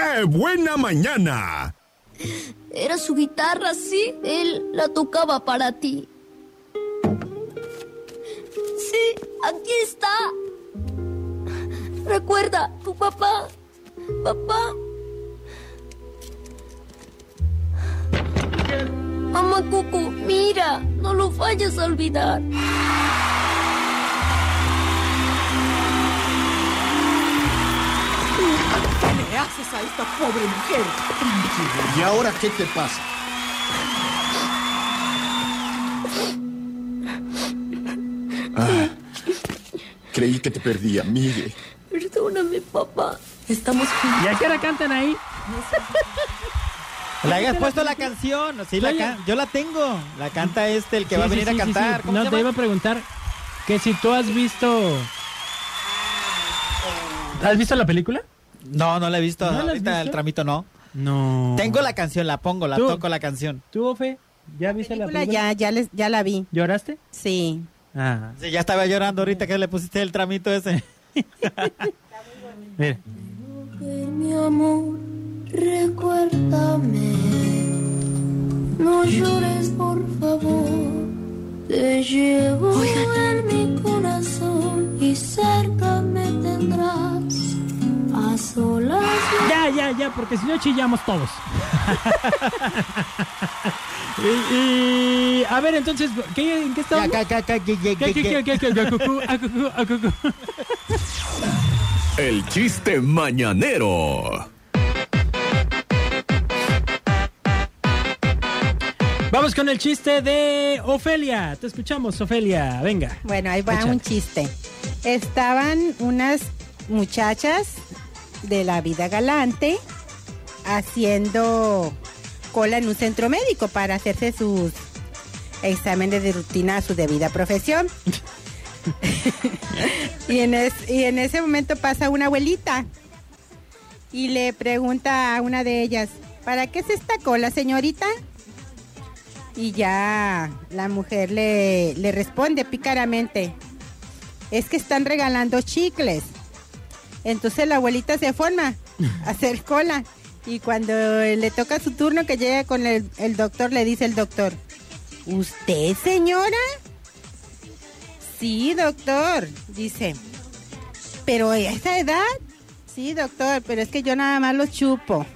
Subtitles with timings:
[0.00, 1.74] ¡Qué buena mañana!
[2.72, 4.14] Era su guitarra, sí.
[4.24, 6.08] Él la tocaba para ti.
[8.78, 10.08] Sí, aquí está.
[12.06, 13.48] Recuerda, tu papá.
[14.24, 14.74] Papá.
[19.32, 22.40] Mamá Cucu, mira, no lo vayas a olvidar.
[29.50, 30.84] Haces a esta pobre mujer?
[31.98, 33.00] ¿Y ahora qué te pasa?
[38.56, 38.88] Ah,
[40.12, 41.52] creí que te perdía, Miguel.
[41.90, 43.18] Perdóname, papá.
[43.48, 43.88] Estamos
[44.24, 45.16] ¿Y a qué hora cantan ahí?
[47.24, 48.56] Le hayas puesto la canción.
[48.68, 49.98] Sí, la can- yo la tengo.
[50.18, 51.96] La canta este, el que va a sí, venir sí, a cantar.
[52.00, 52.06] sí.
[52.06, 52.98] ¿Cómo No, te iba a preguntar
[53.66, 54.96] que si tú has visto...
[57.42, 58.22] ¿Has visto la película?
[58.68, 59.44] No, no la he visto.
[59.46, 60.12] ¿No la has Ahorita el visto?
[60.12, 60.64] tramito no.
[60.94, 61.54] No.
[61.56, 62.88] Tengo la canción, la pongo, la ¿Tú?
[62.88, 63.62] toco la canción.
[63.70, 64.18] ¿Tú, Ofe?
[64.58, 66.46] ¿Ya viste la película ya, ya, les, ya la vi.
[66.50, 66.98] ¿Lloraste?
[67.10, 67.62] Sí.
[67.94, 68.32] Ah.
[68.40, 70.82] Sí, ya estaba llorando ahorita que le pusiste el tramito ese.
[72.76, 72.98] Mira.
[73.80, 74.98] Mi amor,
[75.46, 77.12] recuérdame.
[78.78, 81.08] No llores, por favor.
[81.68, 85.69] Te llevo en mi corazón y tendrás.
[88.40, 89.04] A solas.
[89.48, 91.28] Ya, ya, ya, porque si no chillamos todos.
[94.18, 97.04] y, y- a ver, entonces, ¿qué, ¿en qué estamos?
[102.16, 104.48] El chiste mañanero.
[109.32, 111.56] Vamos con el chiste de Ofelia.
[111.60, 112.80] Te escuchamos, Ofelia.
[112.82, 113.16] Venga.
[113.22, 114.48] Bueno, ahí va un chiste.
[115.04, 116.42] Estaban unas
[116.88, 117.74] muchachas
[118.42, 119.78] de la vida galante
[120.64, 121.92] haciendo
[122.52, 124.72] cola en un centro médico para hacerse sus
[125.62, 127.86] exámenes de rutina a su debida profesión.
[130.28, 132.84] y, en es- y en ese momento pasa una abuelita
[134.12, 136.08] y le pregunta a una de ellas,
[136.44, 138.06] ¿para qué es esta cola, señorita?
[139.56, 143.54] Y ya la mujer le, le responde pícaramente,
[144.50, 146.22] es que están regalando chicles.
[147.24, 148.74] Entonces la abuelita se forma
[149.26, 150.04] a hacer cola.
[150.46, 154.14] Y cuando le toca su turno que llega con el, el doctor, le dice el
[154.14, 154.52] doctor,
[155.26, 156.56] ¿usted señora?
[158.38, 160.16] Sí, doctor, dice.
[161.26, 162.24] ¿Pero a esa edad?
[162.94, 165.26] Sí, doctor, pero es que yo nada más lo chupo.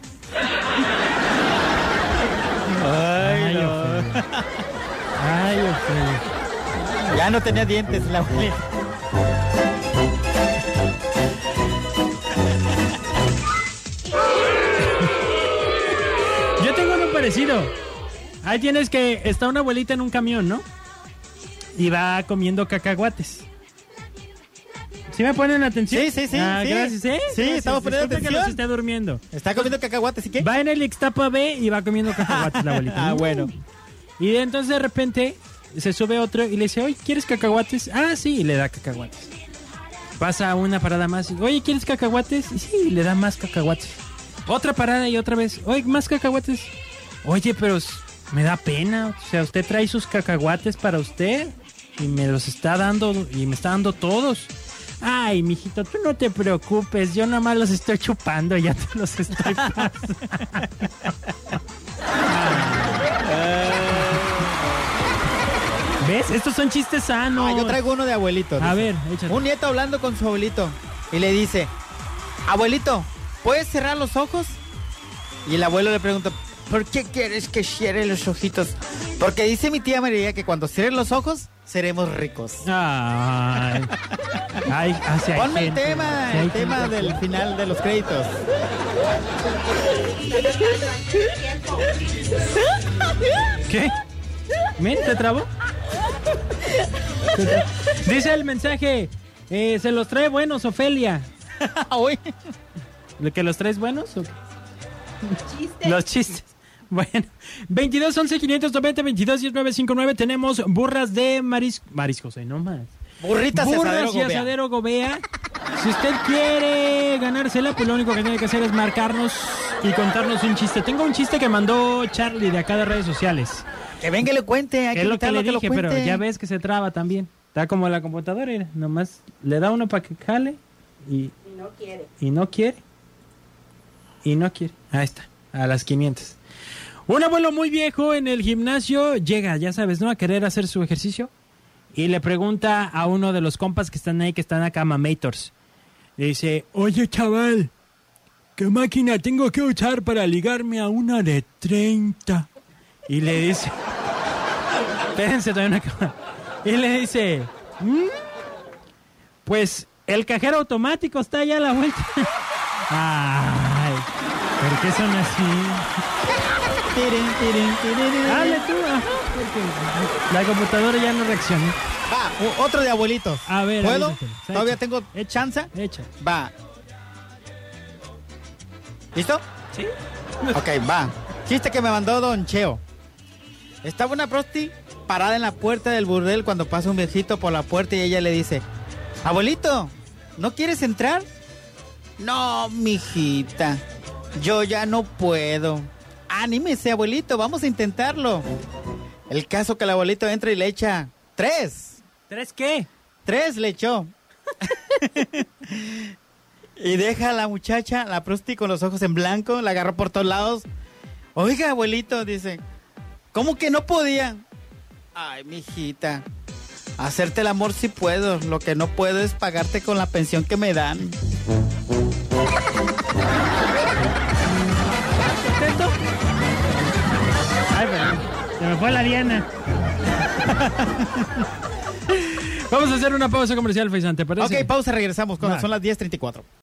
[2.83, 4.25] Ay, Ofelia.
[5.22, 6.22] Ay, Ofelia.
[7.16, 8.56] Ya no tenía dientes la abuelita.
[17.47, 17.84] Parecido.
[18.44, 20.62] Ahí tienes que está una abuelita en un camión, ¿no?
[21.78, 23.41] Y va comiendo cacahuates.
[25.16, 26.03] ¿Sí me ponen atención?
[26.03, 26.69] Sí, sí, sí, Ah, sí.
[26.71, 27.21] gracias, ¿eh?
[27.34, 27.59] Sí, Gracias.
[27.59, 28.34] estamos poniendo Disculpe que atención.
[28.43, 29.21] los esté durmiendo.
[29.33, 30.43] Está comiendo cacahuates, ¿y qué?
[30.43, 33.09] Va en el Ixtapa B y va comiendo cacahuates la abuelita.
[33.09, 33.49] Ah, bueno.
[34.19, 35.37] Y entonces de repente
[35.78, 37.91] se sube otro y le dice, oye, ¿quieres cacahuates?
[37.94, 39.28] Ah, sí, y le da cacahuates.
[40.19, 41.31] Pasa una parada más.
[41.31, 42.50] y, Oye, ¿quieres cacahuates?
[42.53, 43.88] Y sí, y le da más cacahuates.
[44.47, 45.60] Otra parada y otra vez.
[45.65, 46.60] Oye, más cacahuates.
[47.25, 47.79] Oye, pero
[48.33, 49.17] me da pena.
[49.19, 51.49] O sea, usted trae sus cacahuates para usted
[51.99, 54.47] y me los está dando y me está dando todos.
[55.01, 57.15] Ay, mijito, tú no te preocupes.
[57.15, 59.91] Yo nada más los estoy chupando, ya te los estoy pasando.
[66.09, 66.31] ¿Ves?
[66.31, 67.51] Estos son chistes sanos.
[67.51, 68.57] Ah, yo traigo uno de abuelito.
[68.57, 68.75] A dice.
[68.75, 69.33] ver, échate.
[69.33, 70.69] Un nieto hablando con su abuelito
[71.13, 71.67] y le dice,
[72.47, 73.05] abuelito,
[73.43, 74.47] ¿puedes cerrar los ojos?
[75.51, 76.31] Y el abuelo le pregunta,
[76.71, 78.69] ¿por qué quieres que cierre los ojitos?
[79.19, 82.59] Porque dice mi tía María que cuando cierren los ojos, seremos ricos.
[82.67, 83.85] Ay.
[84.71, 86.97] Ay, sí hay Ponme el tema, el tema gente.
[86.97, 88.27] del final de los créditos.
[93.71, 93.91] ¿Qué?
[94.78, 94.99] ¿Men?
[95.05, 95.45] ¿Te trabó?
[98.07, 99.09] Dice el mensaje,
[99.51, 101.21] eh, ¿se los trae buenos, Ofelia?
[103.19, 104.17] ¿De que los traes buenos?
[104.17, 105.89] o qué?
[105.89, 106.45] Los chistes.
[106.91, 107.27] Bueno,
[107.69, 112.81] 22 11 590 22 10 959 tenemos burras de maris mariscos, eh, no más.
[113.22, 114.27] Burritas y Burras y Gobea.
[114.27, 115.19] asadero Gobea.
[115.83, 119.33] Si usted quiere ganársela, pues lo único que tiene que hacer es marcarnos
[119.83, 120.83] y contarnos un chiste.
[120.83, 123.65] Tengo un chiste que mandó Charlie de acá de redes sociales.
[124.01, 126.16] Que venga y le cuente, hay que es lo que le lo dije, pero ya
[126.16, 127.28] ves que se traba también.
[127.48, 130.57] Está como la computadora, mira, nomás le da uno para que jale
[131.09, 132.07] y, No quiere.
[132.21, 132.77] y no quiere.
[134.25, 134.75] y no quiere.
[134.91, 136.36] Ahí está, a las 500.
[137.06, 140.09] Un abuelo muy viejo en el gimnasio llega, ya sabes, ¿no?
[140.10, 141.28] A querer hacer su ejercicio.
[141.95, 145.53] Y le pregunta a uno de los compas que están ahí, que están acá, mamators.
[146.16, 147.71] Le dice, oye chaval,
[148.56, 152.48] ¿qué máquina tengo que usar para ligarme a una de 30?
[153.09, 153.71] Y le dice,
[155.10, 156.15] espérense todavía una.
[156.65, 157.42] Y le dice,
[157.80, 158.04] "¿Mm?
[159.45, 162.07] pues el cajero automático está allá a la vuelta.
[162.91, 163.92] Ay,
[164.60, 166.53] ¿por qué son así?
[167.05, 168.73] Dale tú.
[168.87, 169.01] ah,
[169.35, 171.67] porque La computadora ya no reacciona.
[172.13, 173.41] Va, otro de abuelitos.
[173.49, 174.07] A ver, ¿Puedo?
[174.07, 174.33] avísatelo.
[174.47, 174.81] ¿Todavía Echa.
[174.81, 175.67] tengo chance?
[175.77, 176.03] Echa.
[176.27, 176.53] Va.
[179.15, 179.41] ¿Listo?
[179.77, 179.87] ¿Sí?
[180.55, 181.09] Ok, va.
[181.49, 182.79] Chiste que me mandó Don Cheo.
[183.83, 184.71] Estaba una prosti
[185.07, 188.21] parada en la puerta del burdel cuando pasa un viejito por la puerta y ella
[188.21, 188.63] le dice,
[189.25, 189.91] abuelito,
[190.39, 191.23] ¿no quieres entrar?
[192.19, 193.77] No, mijita,
[194.43, 195.81] yo ya no puedo.
[196.45, 198.43] Anímese, abuelito, vamos a intentarlo.
[199.31, 202.03] El caso que el abuelito entra y le echa tres.
[202.29, 202.87] ¿Tres qué?
[203.25, 204.07] Tres le echó.
[206.77, 210.11] y deja a la muchacha, la prosti con los ojos en blanco, la agarró por
[210.11, 210.65] todos lados.
[211.33, 212.61] Oiga, abuelito, dice,
[213.33, 214.37] ¿cómo que no podía?
[215.15, 216.23] Ay, mijita,
[216.99, 220.59] hacerte el amor sí puedo, lo que no puedo es pagarte con la pensión que
[220.59, 221.11] me dan.
[228.84, 229.47] Fue la Diana.
[232.71, 234.60] Vamos a hacer una pausa comercial, Faisán, ¿te parece?
[234.60, 236.42] Ok, pausa, regresamos cuando son las 10.34.